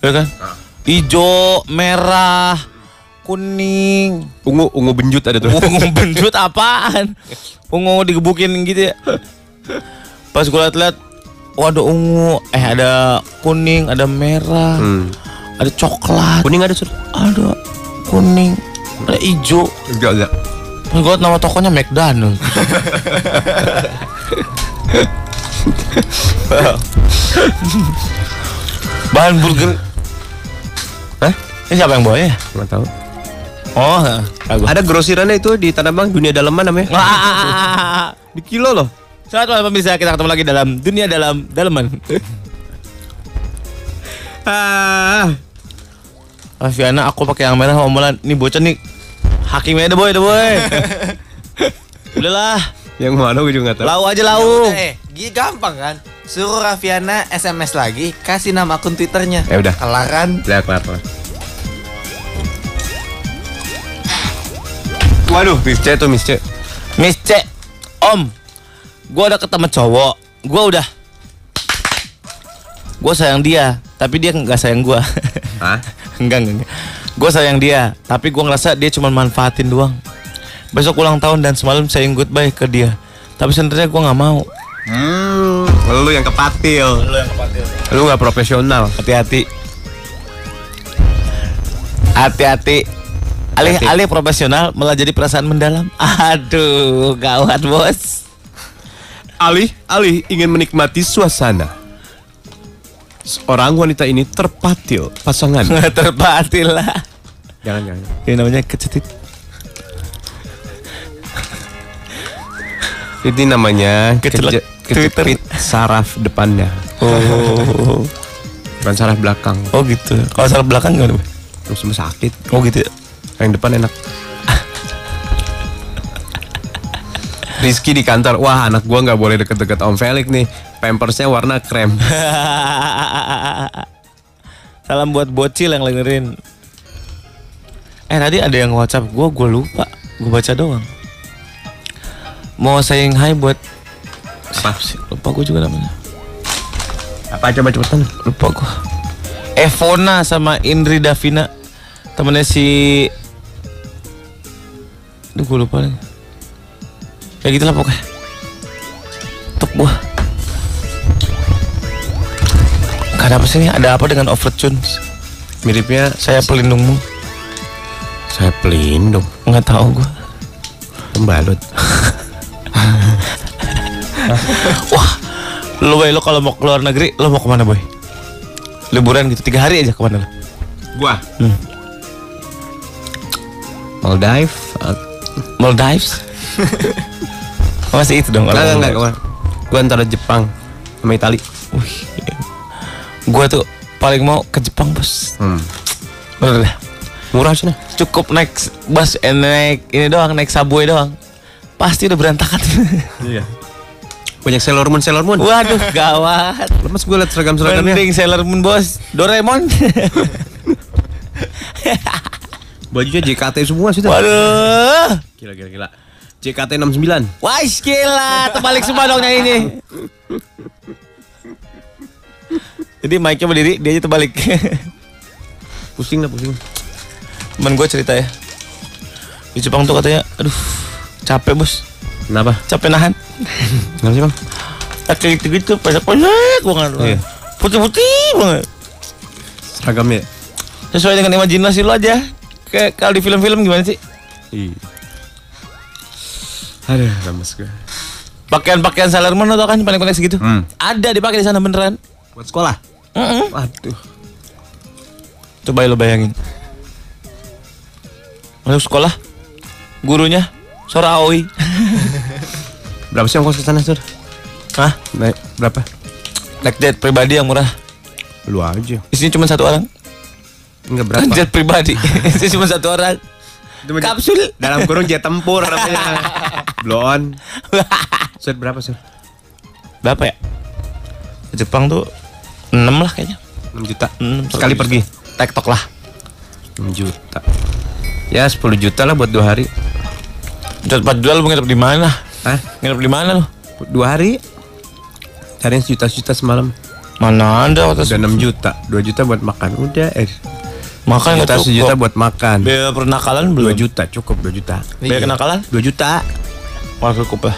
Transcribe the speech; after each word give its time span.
Ya 0.00 0.10
kan? 0.12 0.26
Ijo, 0.82 1.60
merah, 1.68 2.56
kuning. 3.22 4.24
Ungu 4.42 4.72
ungu 4.72 4.92
benjut 4.96 5.20
ada 5.22 5.36
tuh. 5.36 5.52
Ungu 5.52 5.92
benjut 5.98 6.32
apaan? 6.32 7.12
Ungu 7.68 8.00
digebukin 8.02 8.64
gitu 8.64 8.88
ya. 8.90 8.94
Pas 10.32 10.48
gue 10.48 10.56
liat-liat, 10.56 10.96
waduh 11.54 11.84
ungu, 11.84 12.40
eh 12.50 12.64
ada 12.64 13.20
kuning, 13.42 13.86
ada 13.86 14.08
merah, 14.08 14.80
Hmm. 14.80 15.10
ada 15.60 15.70
coklat, 15.70 16.40
Kuning 16.42 16.62
ada 16.64 16.72
sur? 16.72 16.88
ada 17.12 17.52
kuning, 18.08 18.56
ada 19.04 19.18
ijo. 19.20 19.68
Enggak 19.92 20.10
enggak. 20.16 20.32
Pas 20.90 20.98
gue 20.98 21.12
liat 21.12 21.22
nama 21.22 21.36
tokonya 21.36 21.70
McDonald. 21.70 22.34
Bahan 29.10 29.34
burger. 29.42 29.70
Ini 31.70 31.78
siapa 31.78 31.94
yang 31.94 32.02
bawa 32.02 32.18
ya? 32.18 32.34
Enggak 32.52 32.68
tahu. 32.68 32.84
Oh, 33.78 34.02
aku. 34.50 34.64
Ada 34.66 34.82
grosirannya 34.82 35.38
itu 35.38 35.54
di 35.54 35.70
Tanah 35.70 35.94
Abang 35.94 36.10
dunia 36.10 36.34
dalaman 36.34 36.66
namanya. 36.66 36.90
Di 38.34 38.42
kilo 38.42 38.74
loh. 38.74 38.90
Selamat 39.30 39.62
malam 39.62 39.70
pemirsa, 39.70 39.94
kita 39.94 40.18
ketemu 40.18 40.26
lagi 40.26 40.42
dalam 40.42 40.68
dunia 40.78 41.06
dalam 41.06 41.46
dalaman. 41.50 41.86
Ah. 44.40 45.36
Afiana, 46.58 47.06
aku 47.06 47.28
pakai 47.28 47.44
yang 47.46 47.60
merah 47.60 47.76
omelan. 47.76 48.16
Nih 48.24 48.34
bocah 48.34 48.58
nih 48.58 48.80
hakimnya 49.46 49.92
ada 49.92 49.96
boy, 50.00 50.10
ada 50.10 50.18
boy. 50.18 50.52
Udahlah, 52.18 52.58
Yang 52.96 53.14
mana 53.20 53.36
gue 53.44 53.52
juga 53.52 53.64
nggak 53.70 53.78
tahu. 53.84 53.86
lau 53.86 54.02
aja 54.08 54.22
lau. 54.24 54.64
Eh, 54.72 54.96
gini 55.12 55.30
gampang 55.30 55.76
kan? 55.76 55.94
Suruh 56.24 56.56
Raffiana 56.58 57.28
SMS 57.28 57.76
lagi, 57.76 58.16
kasih 58.24 58.56
nama 58.56 58.80
akun 58.80 58.96
Twitternya. 58.96 59.44
Ya 59.46 59.60
udah. 59.60 59.76
Kelaran. 59.76 60.40
Udah 60.42 60.60
kelar 60.64 60.82
kelar. 60.88 61.00
Waduh, 65.30 65.62
Miss 65.62 65.78
C 65.78 65.94
tuh 65.94 66.10
Miss 66.10 66.26
C. 66.26 66.42
Miss 66.98 67.14
C, 67.22 67.38
Om, 68.02 68.26
gua 69.14 69.30
udah 69.30 69.38
ketemu 69.38 69.66
cowok, 69.70 70.14
gua 70.42 70.62
udah, 70.66 70.86
gua 72.98 73.14
sayang 73.14 73.38
dia, 73.38 73.78
tapi 73.94 74.18
dia 74.18 74.34
nggak 74.34 74.58
sayang 74.58 74.82
gua. 74.82 74.98
Hah? 75.62 75.78
enggak, 76.18 76.42
enggak, 76.42 76.54
enggak. 76.58 76.70
Gua 77.14 77.30
sayang 77.30 77.62
dia, 77.62 77.94
tapi 78.10 78.34
gua 78.34 78.50
ngerasa 78.50 78.74
dia 78.74 78.90
cuma 78.90 79.06
manfaatin 79.06 79.70
doang. 79.70 79.94
Besok 80.74 80.98
ulang 80.98 81.22
tahun 81.22 81.46
dan 81.46 81.54
semalam 81.54 81.86
sayang 81.86 82.18
goodbye 82.18 82.50
ke 82.50 82.66
dia. 82.66 82.98
Tapi 83.38 83.54
sebenarnya 83.54 83.86
gua 83.86 84.10
nggak 84.10 84.18
mau. 84.18 84.42
Hmm, 84.90 85.70
lu 86.04 86.10
yang 86.10 86.26
kepatil. 86.26 87.06
Lu 87.06 87.14
yang 87.14 87.30
kepatil. 87.30 87.64
Lu 87.94 88.00
nggak 88.02 88.18
profesional. 88.18 88.90
Hati-hati. 88.98 89.46
Hati-hati. 92.18 92.99
Alih 93.60 93.76
Hati. 93.76 93.86
alih 93.86 94.06
profesional 94.08 94.72
malah 94.72 94.96
jadi 94.96 95.12
perasaan 95.12 95.44
mendalam. 95.44 95.92
Aduh, 96.00 97.12
gawat 97.20 97.60
bos. 97.60 98.24
Alih, 99.36 99.68
alih 99.84 100.24
ingin 100.32 100.48
menikmati 100.48 101.04
suasana. 101.04 101.68
Seorang 103.20 103.76
wanita 103.76 104.08
ini 104.08 104.24
terpatil 104.24 105.12
pasangan. 105.20 105.68
Terpatil 106.00 106.72
lah. 106.72 107.04
jangan 107.60 107.84
jangan. 107.84 108.04
Ini 108.24 108.34
namanya 108.40 108.60
kecetit. 108.64 109.04
Ini 113.20 113.44
namanya 113.44 114.16
Kecelek 114.16 114.64
saraf 115.60 116.16
depannya, 116.16 116.72
Oh, 117.04 118.00
bukan 118.80 118.94
saraf 118.96 119.20
belakang. 119.20 119.60
oh 119.76 119.84
gitu. 119.84 120.16
Kalau 120.32 120.48
salah 120.48 120.64
belakang 120.64 120.96
gimana? 120.96 121.20
Terus 121.68 121.84
sakit. 121.84 122.32
Oh 122.48 122.64
gitu. 122.64 122.80
Ya? 123.40 123.48
Yang 123.48 123.56
depan 123.56 123.80
enak. 123.80 123.92
Rizky 127.60 127.92
di 127.92 128.04
kantor, 128.04 128.40
wah 128.40 128.68
anak 128.68 128.84
gua 128.88 129.04
nggak 129.04 129.20
boleh 129.20 129.36
deket-deket 129.40 129.80
Om 129.80 129.96
Felix 129.96 130.28
nih. 130.28 130.48
Pampersnya 130.80 131.28
warna 131.28 131.60
krem. 131.60 131.92
Salam 134.88 135.12
buat 135.12 135.28
bocil 135.28 135.76
yang 135.76 135.84
dengerin. 135.84 136.40
Eh 138.10 138.18
tadi 138.18 138.42
ada 138.42 138.56
yang 138.56 138.74
WhatsApp 138.74 139.06
gue, 139.12 139.26
gue 139.30 139.48
lupa. 139.60 139.86
Gue 140.18 140.32
baca 140.32 140.50
doang. 140.50 140.82
Mau 142.58 142.82
saying 142.82 143.14
hi 143.14 143.30
buat 143.38 143.54
Apa? 144.50 144.74
sih? 144.82 144.98
Lupa 145.06 145.30
gue 145.30 145.46
juga 145.46 145.62
namanya. 145.68 145.86
Apa 147.30 147.54
coba 147.54 147.70
cepetan? 147.70 148.02
Lupa 148.26 148.50
gue. 148.50 148.70
Evona 149.54 150.26
sama 150.26 150.58
Indri 150.66 150.98
Davina. 150.98 151.46
Temennya 152.18 152.42
si... 152.42 153.06
Aduh 155.40 155.48
gue 155.48 155.64
lupa 155.64 155.80
lagi. 155.80 155.96
Ya 157.40 157.48
gitu 157.48 157.64
lah 157.64 157.72
pokoknya. 157.72 157.96
Gue. 159.72 159.88
Gak 163.16 163.24
ada 163.24 163.40
apa 163.40 163.46
sih 163.48 163.64
ini? 163.64 163.72
Ada 163.72 163.96
apa 163.96 164.04
dengan 164.04 164.28
Overtunes? 164.28 165.00
Miripnya 165.64 166.12
Saya 166.12 166.44
pelindungmu. 166.44 166.92
saya 168.28 168.52
pelindung, 168.60 169.24
Nggak 169.48 169.64
tahu 169.64 169.96
gue. 169.96 170.08
pembalut. 171.16 171.56
Wah, 174.92 175.10
lo 175.80 175.96
boy, 175.96 176.12
lo 176.12 176.20
kalau 176.20 176.44
mau 176.44 176.52
keluar 176.60 176.84
negeri, 176.84 177.16
lo 177.16 177.32
mau 177.32 177.40
ke 177.40 177.48
mana 177.48 177.64
boy? 177.64 177.80
Liburan 178.92 179.32
gitu, 179.32 179.40
tiga 179.40 179.64
hari 179.64 179.80
aja 179.80 179.96
ke 179.96 180.00
mana 180.04 180.20
lo? 180.20 180.28
Gua. 181.00 181.16
Hmm. 181.40 181.56
Maldives. 184.04 184.76
Maldives? 185.60 186.24
Masih 187.92 188.24
itu 188.24 188.32
dong. 188.32 188.48
Enggak, 188.48 188.64
kalau 188.64 188.74
enggak, 188.80 188.92
Maldives. 188.96 188.96
enggak. 188.96 189.68
Gua 189.68 189.78
antara 189.78 190.04
Jepang 190.08 190.42
sama 191.00 191.12
Itali. 191.14 191.38
Wih, 191.70 191.96
gue 193.30 193.44
tuh 193.46 193.62
paling 194.00 194.24
mau 194.24 194.42
ke 194.48 194.58
Jepang 194.58 194.90
bos. 194.90 195.36
Hmm. 195.38 195.60
Bener 196.40 196.66
dah. 196.66 196.74
Murah 197.30 197.54
sih 197.54 197.70
nah. 197.70 197.76
Cukup 197.94 198.34
naik 198.34 198.50
bus, 198.90 199.14
eh, 199.22 199.30
naik 199.30 199.86
ini 199.94 200.10
doang, 200.10 200.34
naik 200.34 200.50
subway 200.50 200.88
doang. 200.88 201.14
Pasti 201.78 202.10
udah 202.10 202.18
berantakan. 202.18 202.60
Iya. 203.30 203.44
Banyak 204.40 204.64
Sailor 204.64 204.88
Moon, 204.88 205.04
Sailor 205.04 205.20
Moon. 205.20 205.36
Waduh, 205.36 205.76
gawat. 206.00 206.72
Lemas 206.80 207.04
gue 207.04 207.16
liat 207.20 207.28
seragam-seragamnya. 207.28 207.92
Mending 207.92 208.16
Sailor 208.16 208.40
Moon 208.42 208.64
bos. 208.64 208.96
Doraemon. 209.12 209.68
Bajunya 212.90 213.22
JKT 213.22 213.56
semua 213.70 213.94
sih. 213.94 214.02
Waduh. 214.02 215.14
Gila, 215.38 215.54
gila, 215.54 215.68
gila. 215.70 215.88
JKT 216.42 216.80
69. 216.80 217.42
Wah, 217.44 217.62
gila, 217.62 218.32
terbalik 218.50 218.82
semua 218.82 219.06
dong 219.06 219.22
yang 219.22 219.46
ini. 219.46 219.56
Jadi 223.00 223.14
mic-nya 223.16 223.46
berdiri, 223.46 223.72
dia 223.78 223.90
aja 223.96 224.00
terbalik. 224.04 224.32
Pusing 225.96 226.24
lah, 226.24 226.32
pusing. 226.32 226.56
Temen 227.56 227.76
gue 227.76 227.86
cerita 227.88 228.16
ya. 228.16 228.24
Di 229.52 229.60
Jepang 229.60 229.84
tuh 229.84 229.92
katanya, 229.96 230.24
aduh, 230.40 230.52
capek 231.28 231.52
bos, 231.60 231.84
Kenapa? 232.24 232.56
capek 232.68 232.88
nahan. 232.88 233.12
Kenapa 234.00 234.12
sih 234.16 234.22
bang? 234.24 234.34
Kaki 235.10 235.26
gitu, 235.42 235.74
pendek-pendek 235.76 236.62
banget. 236.64 236.90
Iya. 237.02 237.18
Putih-putih 237.60 238.24
banget. 238.40 238.64
Seragamnya. 239.60 240.22
Sesuai 240.96 241.20
dengan 241.20 241.36
imajinasi 241.36 241.84
lo 241.84 241.92
aja. 241.92 242.16
Kayak 242.70 242.94
kalau 242.94 243.12
di 243.14 243.22
film-film 243.22 243.66
gimana 243.66 243.82
sih? 243.82 243.98
Iya. 244.54 244.74
Aduh, 246.90 247.10
lemas 247.26 247.54
gue. 247.54 247.70
Pakaian-pakaian 248.50 249.10
Sailor 249.10 249.38
Moon 249.38 249.46
lo 249.46 249.54
tau 249.54 249.70
kan 249.70 249.78
pendek-pendek 249.78 250.16
segitu? 250.18 250.36
Hmm. 250.42 250.66
Ada 250.74 251.14
dipakai 251.14 251.38
di 251.38 251.46
sana 251.46 251.62
beneran. 251.62 251.94
Buat 252.34 252.50
sekolah? 252.50 252.74
Mm-mm. 253.14 253.54
Waduh. 253.54 253.98
Coba 255.66 255.86
lo 255.86 255.94
bayangin. 255.94 256.34
Masuk 258.66 258.86
sekolah, 258.90 259.12
gurunya 260.02 260.46
Sora 260.90 261.18
Aoi. 261.18 261.46
Berapa 263.14 263.26
sih 263.26 263.38
ongkos 263.42 263.58
ke 263.58 263.66
sana, 263.66 263.82
Sur? 263.82 263.98
Hah? 264.78 264.94
Naik 265.18 265.34
berapa? 265.58 265.82
Naik 266.62 266.76
jet 266.78 266.96
pribadi 267.02 267.34
yang 267.34 267.46
murah. 267.50 267.66
Lu 268.46 268.62
aja. 268.62 269.02
Isinya 269.10 269.34
cuma 269.34 269.50
satu 269.50 269.66
orang. 269.66 269.82
Enggak 270.88 271.04
Kan 271.12 271.28
berapa? 271.28 271.34
jet 271.36 271.48
pribadi. 271.52 271.94
Isinya 272.28 272.50
cuma 272.56 272.66
satu 272.66 272.88
orang. 272.88 273.16
Itu 273.84 273.90
Kapsul. 273.96 274.40
Dalam 274.56 274.84
kurung 274.88 275.04
jet 275.04 275.20
tempur 275.20 275.64
namanya. 275.64 276.00
Blow 276.84 277.04
on. 277.04 277.36
Sur, 278.42 278.56
berapa, 278.56 278.80
Sur? 278.80 278.96
Berapa 280.00 280.32
ya? 280.32 280.34
Jepang 281.52 281.90
tuh 281.90 282.08
6 282.72 282.80
lah 282.88 283.10
kayaknya. 283.12 283.36
6 283.76 283.84
juta. 283.84 284.06
Hmm, 284.16 284.48
Sekali 284.48 284.72
pergi. 284.72 285.00
Tektok 285.36 285.66
lah. 285.68 285.80
6 286.80 286.96
juta. 286.96 287.40
Ya 288.32 288.48
10 288.48 288.56
juta 288.80 289.02
lah 289.04 289.12
buat 289.12 289.28
dua 289.28 289.52
hari. 289.52 289.68
4 290.86 291.04
juta 291.20 291.36
lu 291.36 291.44
nginep 291.44 291.66
di 291.68 291.76
mana? 291.76 292.08
Hah? 292.46 292.58
Nginep 292.80 292.98
di 293.02 293.10
mana 293.10 293.30
lu? 293.36 293.44
Dua 293.92 294.16
hari? 294.16 294.40
Cari 295.60 295.76
yang 295.76 295.84
sejuta-juta 295.84 296.32
semalam. 296.32 296.72
Mana 297.20 297.68
ada 297.68 297.92
Udah 297.92 298.00
6 298.00 298.16
juta 298.40 298.80
2 298.88 298.96
juta 299.04 299.28
buat 299.28 299.44
makan 299.44 299.76
Udah 299.76 300.08
eh 300.16 300.24
makan 301.10 301.32
Juta 301.34 301.44
nggak 301.48 301.58
sejuta 301.60 301.84
cukup. 301.88 301.98
buat 301.98 302.14
makan 302.14 302.58
Biaya 302.62 302.90
pernakalan 302.94 303.44
2 303.48 303.56
belum. 303.56 303.74
juta 303.74 304.02
cukup 304.06 304.36
2 304.40 304.54
juta 304.54 304.76
Biaya 304.96 305.20
kenakalan? 305.20 305.58
2 305.66 305.82
juta 305.82 306.22
Wah 307.00 307.12
cukup 307.16 307.48
lah. 307.48 307.56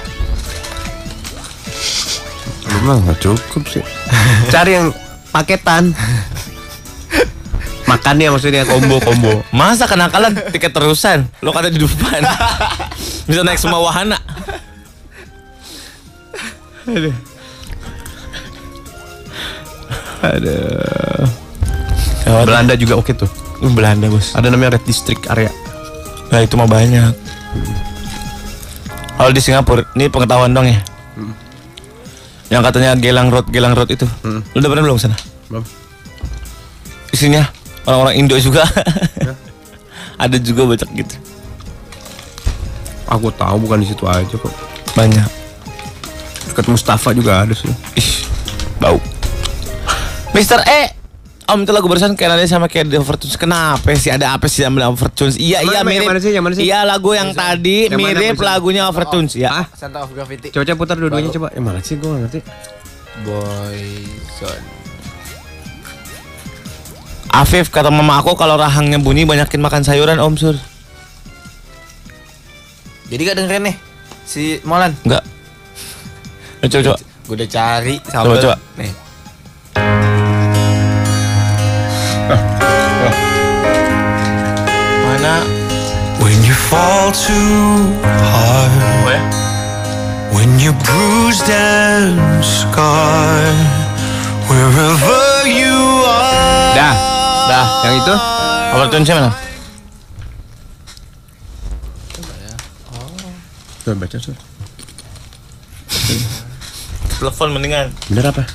Lu 2.65 2.79
mah 2.81 2.97
gak 3.05 3.19
cukup 3.21 3.63
sih 3.69 3.83
Cari 4.55 4.73
yang 4.73 4.89
paketan 5.29 5.93
Makannya 7.85 8.33
maksudnya 8.33 8.65
combo-combo 8.65 9.45
Masa 9.53 9.85
kenakalan 9.85 10.33
tiket 10.49 10.73
terusan? 10.73 11.29
Lo 11.45 11.53
kata 11.53 11.69
di 11.69 11.77
depan. 11.77 12.25
Bisa 13.29 13.45
naik 13.45 13.61
semua 13.61 13.79
wahana. 13.79 14.17
Aduh 20.23 21.42
Belanda. 22.33 22.49
Belanda 22.49 22.75
juga 22.81 22.95
oke 22.97 23.13
tuh 23.13 23.31
Belanda 23.63 24.09
bos. 24.09 24.33
Ada 24.35 24.49
namanya 24.51 24.81
Red 24.81 24.85
District 24.89 25.23
area 25.31 25.53
Nah 26.33 26.41
itu 26.41 26.57
mah 26.57 26.65
banyak. 26.65 27.13
Kalau 29.21 29.31
di 29.31 29.41
Singapura, 29.45 29.85
ini 29.93 30.09
pengetahuan 30.09 30.57
dong 30.57 30.65
ya. 30.65 30.81
Yang 32.49 32.63
katanya 32.69 32.97
Gelang 32.97 33.29
Road, 33.29 33.47
Gelang 33.53 33.77
Road 33.77 33.93
itu. 33.93 34.09
Hmm. 34.25 34.41
Lu 34.57 34.59
udah 34.61 34.71
pernah 34.73 34.85
belum 34.85 34.99
sana? 35.01 35.17
Belum. 35.53 35.65
Isinya 37.13 37.45
orang-orang 37.85 38.17
Indo 38.17 38.37
juga. 38.41 38.65
Ada 40.23 40.41
juga 40.41 40.69
banyak 40.69 40.89
gitu. 41.05 41.15
Aku 43.13 43.29
tahu 43.37 43.69
bukan 43.69 43.85
di 43.85 43.93
situ 43.93 44.09
aja 44.09 44.25
kok 44.25 44.53
Banyak. 44.97 45.29
Dekat 46.49 46.65
Mustafa 46.69 47.13
juga 47.17 47.45
ada 47.45 47.53
sih 47.57 47.69
Ih, 47.97 48.29
bau. 48.81 48.97
Mister 50.33 50.61
E. 50.65 51.02
Om 51.53 51.63
itu 51.63 51.71
lagu 51.71 51.85
barusan 51.85 52.13
kayak 52.13 52.33
nanya 52.33 52.49
sama 52.49 52.65
kayak 52.65 52.89
The 52.89 52.99
Overtunes 52.99 53.37
Kenapa 53.37 53.93
sih 53.93 54.09
ada 54.09 54.33
apa 54.33 54.47
sih 54.47 54.61
sama 54.61 54.81
Overtunes 54.87 55.37
Iya 55.37 55.61
Yang 55.61 55.69
iya 55.69 55.79
mana, 55.79 55.87
mirip 55.87 55.99
yang 55.99 56.09
mana 56.09 56.19
sih, 56.19 56.31
yang 56.31 56.43
mana 56.43 56.55
sih? 56.55 56.65
Iya 56.65 56.79
lagu 56.83 57.11
yang 57.13 57.31
tadi 57.31 57.79
Yang 57.85 57.93
mana 57.93 58.09
mirip 58.09 58.35
barusan? 58.35 58.49
lagunya 58.49 58.83
Overtunes 58.85 59.33
ya 59.35 59.51
Ah, 59.53 59.67
Santa 59.71 60.01
of 60.01 60.11
Gravity. 60.11 60.49
Coba 60.49 60.65
coba 60.65 60.79
putar 60.79 60.97
dua-duanya 60.97 61.29
coba 61.31 61.49
Yang 61.51 61.65
mana 61.65 61.79
sih 61.81 61.95
gue 61.95 62.09
ngerti 62.11 62.41
Boyzone. 63.23 64.65
Afif 67.31 67.69
kata 67.69 67.89
mama 67.89 68.17
aku 68.17 68.33
kalau 68.33 68.57
rahangnya 68.57 68.97
bunyi 68.97 69.23
banyakin 69.23 69.57
makan 69.59 69.81
sayuran 69.83 70.17
Om 70.17 70.35
Sur 70.35 70.57
Jadi 73.07 73.21
gak 73.23 73.37
dengerin 73.37 73.63
nih 73.63 73.77
si 74.23 74.57
Molan. 74.63 74.97
Enggak 75.03 75.21
Eh, 76.61 76.69
Coba 76.69 76.83
coba 76.87 76.99
Gue 77.23 77.35
udah 77.35 77.49
cari 77.49 77.95
sambal. 78.05 78.37
coba. 78.39 78.57
Nih. 78.75 78.93
Mana? 85.07 85.35
When 86.23 86.39
you 86.47 86.55
fall 86.55 87.13
too 87.13 87.93
hard, 88.05 88.73
Oh 89.09 89.43
when 90.33 90.59
you're 90.59 90.77
bruised 90.87 91.51
and 91.51 92.17
scarred, 92.41 93.59
wherever 94.49 95.45
you 95.45 95.77
are. 96.09 96.73
Dah 96.75 96.95
Dah. 97.51 97.67
Yang 97.85 97.95
itu? 98.07 98.15
Overtunes 98.73 99.11
mana? 99.13 99.31
Coba 103.83 104.07
baca 104.07 104.17
sur. 104.23 104.39
Telepon 107.19 107.49
mendingan. 107.51 107.91
Bener 108.07 108.31
apa? 108.31 108.47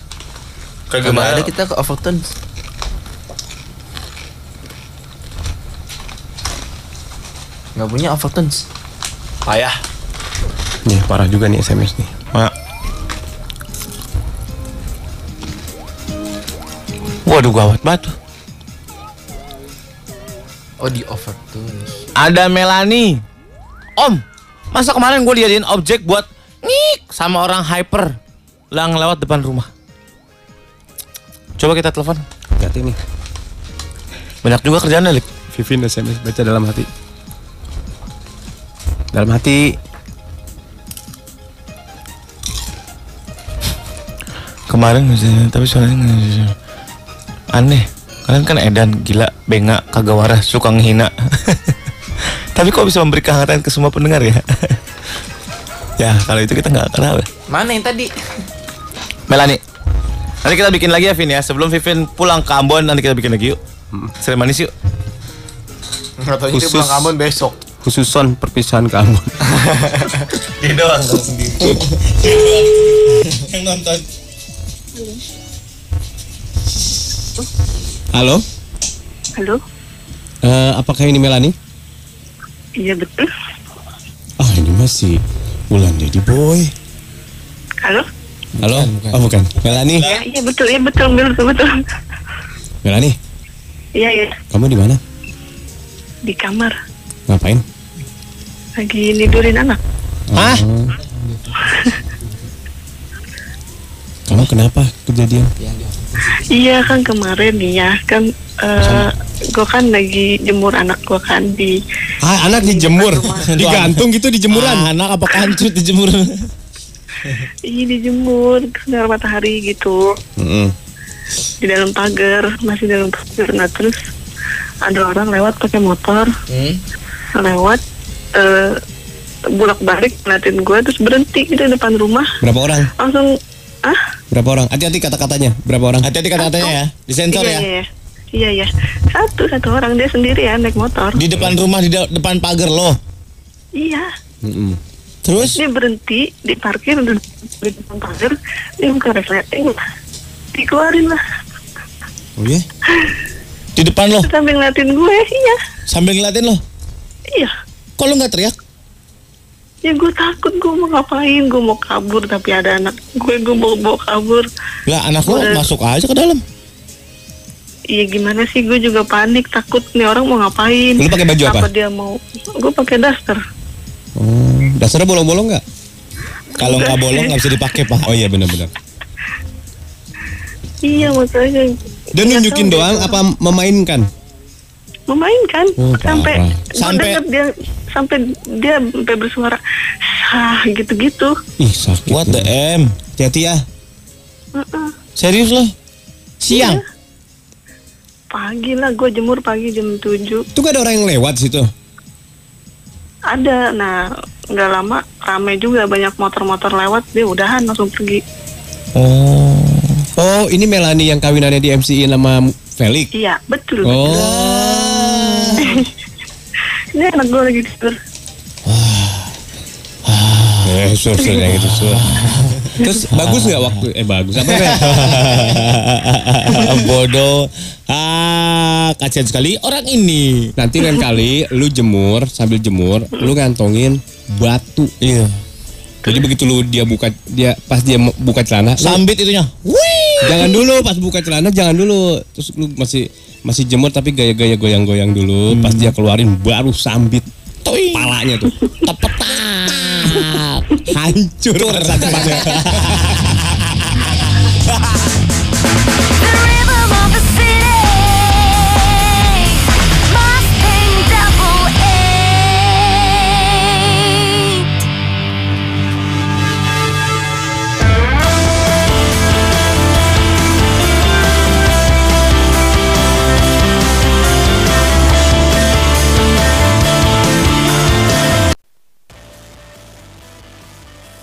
Kayak 0.88 1.12
Gimana 1.12 1.36
ada 1.36 1.44
kita 1.44 1.68
ke 1.68 1.76
Overton? 1.76 2.16
Gak 7.78 7.94
punya 7.94 8.10
Overton. 8.10 8.50
Payah. 9.46 9.76
Nih 10.90 10.98
parah 11.06 11.30
juga 11.30 11.46
nih 11.46 11.62
SMS 11.62 11.94
nih. 12.02 12.10
Mana 12.34 12.50
Waduh 17.30 17.54
gawat 17.54 17.80
banget 17.86 18.10
tuh. 18.10 18.16
Oh 20.82 20.90
di 20.90 21.06
Overton. 21.06 21.76
Ada 22.18 22.50
Melani. 22.50 23.22
Om 23.94 24.14
Masa 24.74 24.94
kemarin 24.94 25.26
gue 25.26 25.42
dijadiin 25.42 25.66
objek 25.66 26.06
buat 26.06 26.22
Ngik 26.62 27.10
Sama 27.10 27.42
orang 27.42 27.66
hyper 27.66 28.14
Yang 28.70 28.92
lewat 28.94 29.18
depan 29.26 29.42
rumah? 29.42 29.66
Coba 31.58 31.74
kita 31.78 31.90
telepon. 31.94 32.18
Hati 32.62 32.86
nih. 32.86 32.98
Banyak 34.46 34.62
juga 34.62 34.82
kerjaan 34.86 35.10
Lik. 35.10 35.26
Vivin 35.58 35.86
SMS 35.86 36.22
baca 36.22 36.42
dalam 36.46 36.66
hati 36.70 37.07
Dalam 39.12 39.30
hati. 39.32 39.78
Kemarin 44.68 45.08
misalnya 45.08 45.48
Tapi 45.48 45.64
suaranya 45.64 45.96
nggak- 45.96 46.58
Aneh. 47.56 47.84
Kalian 48.28 48.44
kan 48.44 48.60
edan 48.60 48.92
Gila 49.08 49.32
Bengak 49.48 49.88
Kagak 49.88 50.16
waras 50.20 50.44
Suka 50.44 50.68
ngehina. 50.68 51.08
Tapi 52.58 52.74
kok 52.74 52.84
bisa 52.84 53.00
memberi 53.00 53.24
kehangatan 53.24 53.64
ke 53.64 53.70
semua 53.72 53.88
pendengar 53.90 54.20
ya? 54.20 54.36
Ya 55.98 56.14
kalau 56.30 56.38
itu 56.38 56.54
kita 56.54 56.70
nggak 56.70 56.94
kenal 56.94 57.18
Mana 57.50 57.74
yang 57.74 57.82
tadi? 57.82 58.06
Melani. 59.32 59.58
Nanti 60.46 60.54
kita 60.54 60.70
bikin 60.70 60.94
lagi 60.94 61.10
ya 61.10 61.18
Vin 61.18 61.34
ya. 61.34 61.42
Sebelum 61.42 61.74
Vivin 61.74 62.06
pulang 62.06 62.46
ke 62.46 62.54
Ambon 62.54 62.86
Nanti 62.86 63.02
kita 63.02 63.18
bikin 63.18 63.34
lagi 63.34 63.56
yuk. 63.56 63.60
Sering 64.22 64.38
manis 64.38 64.62
yuk. 64.62 64.70
Khusus. 66.54 66.70
pulang 66.70 66.92
Ambon 66.94 67.18
besok. 67.18 67.67
Khususon 67.88 68.36
perpisahan 68.36 68.92
kamu. 68.92 69.16
Dia 70.60 70.76
doang 70.76 71.00
dong 71.00 71.24
sendiri. 71.24 71.72
Yang 73.48 73.64
nonton. 73.64 74.00
Halo? 78.12 78.36
Halo, 79.40 79.56
Eh, 80.44 80.72
Apakah 80.76 81.08
ini 81.08 81.16
Melani? 81.16 81.56
iya 82.76 82.92
betul. 82.92 83.24
Ah 84.36 84.52
ini 84.54 84.68
masih 84.76 85.16
Bulan 85.66 85.96
Lady 85.96 86.20
Boy. 86.20 86.68
Halo, 87.80 88.04
Halo? 88.60 88.84
Oh 89.16 89.22
bukan. 89.24 89.48
Melani 89.64 90.04
ya, 90.04 90.28
iya 90.28 90.44
betul, 90.44 90.68
iya 90.68 90.84
betul, 90.84 91.16
betul, 91.16 91.56
betul. 91.56 91.68
Melani 92.84 93.16
Iya, 93.96 94.12
iya, 94.12 94.28
Kamu 94.52 94.68
di 94.68 94.76
mana? 94.76 95.00
di 96.20 96.36
kamar. 96.36 96.76
Ngapain? 97.28 97.64
Lagi 98.78 99.18
nidurin 99.18 99.58
anak. 99.58 99.80
Hah? 100.30 100.58
Oh. 100.62 100.86
Kamu 104.28 104.44
kenapa 104.46 104.84
kejadian? 105.08 105.48
Iya 106.48 106.84
kan 106.84 107.02
kemarin 107.02 107.58
nih 107.58 107.74
ya 107.80 107.92
kan, 108.06 108.28
eh 108.62 109.10
gue 109.54 109.66
kan 109.66 109.88
lagi 109.90 110.38
jemur 110.44 110.74
anak 110.76 111.00
gue 111.04 111.20
kan 111.20 111.44
di 111.56 111.82
Ah, 112.22 112.50
anak 112.50 112.66
dijemur, 112.66 113.14
digantung 113.56 114.10
gitu 114.10 114.28
di 114.28 114.42
jemuran. 114.42 114.94
Anak 114.94 115.18
apa 115.18 115.26
kancut 115.30 115.72
dijemur 115.72 116.10
iya 117.66 117.84
dijemur 117.90 118.62
sinar 118.86 119.10
matahari 119.10 119.58
gitu 119.66 120.14
Mm-mm. 120.38 120.70
di 121.58 121.66
dalam 121.66 121.90
pagar 121.90 122.46
masih 122.62 122.86
dalam 122.86 123.10
pagar 123.10 123.50
nah 123.58 123.66
terus 123.66 123.98
ada 124.78 125.02
orang 125.02 125.34
lewat 125.34 125.58
pakai 125.58 125.82
motor 125.82 126.30
lewat 127.34 127.82
eh 128.36 128.72
bolak 129.48 129.80
balik 129.80 130.14
ngeliatin 130.26 130.60
gue 130.66 130.78
terus 130.84 131.00
berhenti 131.00 131.46
gitu 131.48 131.62
di 131.62 131.72
depan 131.72 131.96
rumah. 131.96 132.26
Berapa 132.42 132.60
orang? 132.60 132.82
langsung 132.98 133.28
ah 133.86 134.00
Berapa 134.28 134.50
orang? 134.60 134.68
Hati-hati 134.68 135.00
kata-katanya. 135.00 135.56
Berapa 135.64 135.86
orang? 135.96 136.02
Hati-hati 136.04 136.30
kata-katanya 136.30 136.72
ya. 136.72 136.86
Disensor 137.08 137.44
iya, 137.46 137.52
ya. 137.52 137.60
iya, 137.60 137.70
iya. 137.72 137.84
Iya 138.28 138.50
iya. 138.60 138.68
Satu 139.08 139.48
satu 139.48 139.68
orang. 139.72 139.96
Dia 139.96 140.10
sendiri 140.12 140.44
ya 140.44 140.60
naik 140.60 140.76
motor. 140.76 141.16
Di 141.16 141.32
depan 141.32 141.56
rumah 141.56 141.80
Di 141.80 141.88
de- 141.88 142.12
depan 142.12 142.44
pagar 142.44 142.68
lo? 142.68 142.92
Iya. 143.72 144.04
Mm-mm. 144.44 144.76
Terus? 145.24 145.56
Dia 145.56 145.72
berhenti 145.72 146.36
di 146.44 146.54
parkir 146.60 147.00
di 147.00 147.16
di 147.16 147.70
depan 147.72 147.98
pagar. 148.04 148.36
Dia 148.76 148.92
buka 148.92 149.16
resleting 149.16 149.72
dikeluarin 150.52 151.08
lah. 151.08 151.24
Oh 152.36 152.44
iya? 152.44 152.60
Di 153.78 153.82
depan 153.88 154.12
lo? 154.12 154.20
Sambil 154.28 154.60
ngeliatin 154.60 154.92
gue 154.92 155.18
iya. 155.24 155.58
Sambil 155.88 156.20
ngeliatin 156.20 156.52
lo? 156.52 156.56
Iya 157.32 157.67
Kok 157.98 158.06
lo 158.06 158.16
gak 158.16 158.32
teriak? 158.32 158.56
ya 159.78 159.94
gue 159.94 160.10
takut 160.10 160.50
gue 160.52 160.74
mau 160.74 160.90
ngapain 160.90 161.44
gue 161.44 161.62
mau 161.62 161.78
kabur 161.78 162.26
tapi 162.26 162.50
ada 162.50 162.76
anak 162.76 162.98
gue 163.14 163.36
gue 163.38 163.54
mau 163.54 163.78
bawa 163.78 163.96
kabur 163.96 164.42
Lah 164.84 165.06
anak 165.06 165.22
lo 165.24 165.38
Udah. 165.38 165.54
masuk 165.54 165.80
aja 165.80 166.02
ke 166.02 166.12
dalam 166.12 166.42
iya 167.86 168.04
gimana 168.04 168.44
sih 168.44 168.66
gue 168.66 168.82
juga 168.82 169.06
panik 169.06 169.48
takut 169.48 169.86
nih 169.94 170.04
orang 170.04 170.26
mau 170.26 170.42
ngapain 170.42 170.98
Lu 170.98 171.06
pakai 171.06 171.24
baju 171.24 171.44
apa? 171.46 171.70
dia 171.70 171.88
mau 171.88 172.18
gue 172.52 172.72
pakai 172.74 172.98
daster 172.98 173.38
Oh, 174.18 174.26
dasarnya 174.76 175.06
bolong-bolong 175.06 175.54
nggak? 175.54 175.66
Kalau 176.58 176.82
nggak 176.82 176.98
bolong 176.98 177.24
nggak 177.24 177.38
bisa 177.38 177.54
dipakai 177.54 177.86
pak 177.86 178.02
Oh 178.02 178.18
iya 178.18 178.26
benar-benar. 178.26 178.66
Iya 180.80 181.10
makanya. 181.12 181.70
Dan 182.10 182.24
Nggak 182.26 182.40
nunjukin 182.40 182.68
doang 182.68 182.98
apa 182.98 183.20
memainkan? 183.40 184.10
memainkan 185.06 185.66
Oh, 185.78 185.94
sampai 185.98 186.34
Sampai- 186.74 187.14
dia 187.24 187.46
sampai 187.98 188.18
dia 188.62 188.78
sampai 188.78 189.16
bersuara 189.18 189.58
sah 190.30 190.62
gitu-gitu. 190.70 191.34
Ih 191.58 191.74
sakit. 191.74 192.14
What 192.14 192.30
the 192.30 192.46
M? 192.46 192.86
Hati-hati 193.18 193.50
ya. 193.50 193.58
Heeh. 194.54 194.90
Serius 195.18 195.50
loh? 195.50 195.66
Siang? 196.38 196.78
Pagi 198.30 198.78
lah, 198.78 198.94
gue 198.94 199.10
jemur 199.10 199.40
pagi 199.40 199.72
jam 199.72 199.98
7 199.98 200.46
Itu 200.46 200.60
gak 200.60 200.76
ada 200.76 200.84
orang 200.84 201.00
yang 201.00 201.08
lewat 201.18 201.42
situ. 201.42 201.64
Ada, 203.24 203.74
nah 203.74 204.14
nggak 204.48 204.70
lama 204.72 205.04
rame 205.20 205.60
juga 205.60 205.84
banyak 205.84 206.16
motor-motor 206.16 206.72
lewat 206.72 207.04
dia 207.12 207.28
udahan 207.28 207.68
langsung 207.68 207.92
pergi. 207.92 208.24
Oh. 208.96 209.60
Oh, 210.18 210.50
ini 210.50 210.64
Melani 210.66 211.12
yang 211.12 211.20
kawinannya 211.20 211.60
di 211.60 211.70
MCI 211.76 212.08
nama 212.08 212.40
Felix. 212.78 213.12
Iya 213.12 213.42
betul. 213.50 213.84
Oh. 213.84 214.47
Ini 217.08 217.16
anak 217.24 217.28
gue 217.32 217.40
lagi 217.40 217.62
tidur. 217.64 217.94
Eh, 220.68 220.92
sur, 221.00 221.16
sur, 221.16 221.24
kayak 221.24 221.56
gitu, 221.56 221.70
sur. 221.72 221.96
Terus 222.84 223.08
bagus 223.24 223.48
nggak 223.48 223.64
waktu? 223.64 223.88
Eh 223.96 224.04
bagus 224.04 224.36
apa 224.36 224.52
ya? 224.52 224.76
Bodoh. 226.92 227.48
Ah, 227.88 228.92
kasihan 229.00 229.24
sekali 229.24 229.56
orang 229.64 229.88
ini. 229.88 230.52
Nanti 230.52 230.84
lain 230.84 231.00
kali 231.00 231.48
lu 231.56 231.72
jemur 231.72 232.28
sambil 232.28 232.60
jemur, 232.60 233.08
lu 233.16 233.32
ngantongin 233.40 234.04
batu. 234.36 234.84
Iya. 235.00 235.32
Jadi 236.04 236.20
begitu 236.20 236.44
lu 236.44 236.60
dia 236.68 236.84
buka 236.84 237.08
dia 237.32 237.56
pas 237.72 237.80
dia 237.80 237.96
mau 237.96 238.12
buka 238.20 238.44
celana, 238.44 238.76
Sambit 238.76 239.16
itunya. 239.16 239.48
Jangan 240.26 240.50
dulu 240.50 240.76
pas 240.82 240.98
buka 240.98 241.22
celana 241.22 241.54
jangan 241.54 241.78
dulu. 241.78 242.18
Terus 242.34 242.48
lu 242.58 242.66
masih 242.74 243.12
masih 243.46 243.64
jemur 243.70 243.94
tapi 243.94 244.12
gaya-gaya 244.18 244.58
goyang-goyang 244.58 245.14
dulu. 245.14 245.54
Pas 245.62 245.78
dia 245.78 245.94
keluarin 245.94 246.34
baru 246.42 246.74
sambit 246.74 247.22
Toi. 247.62 247.94
palanya 247.94 248.42
tuh. 248.42 248.52
Tepetak. 248.82 250.64
Hancur. 250.98 251.56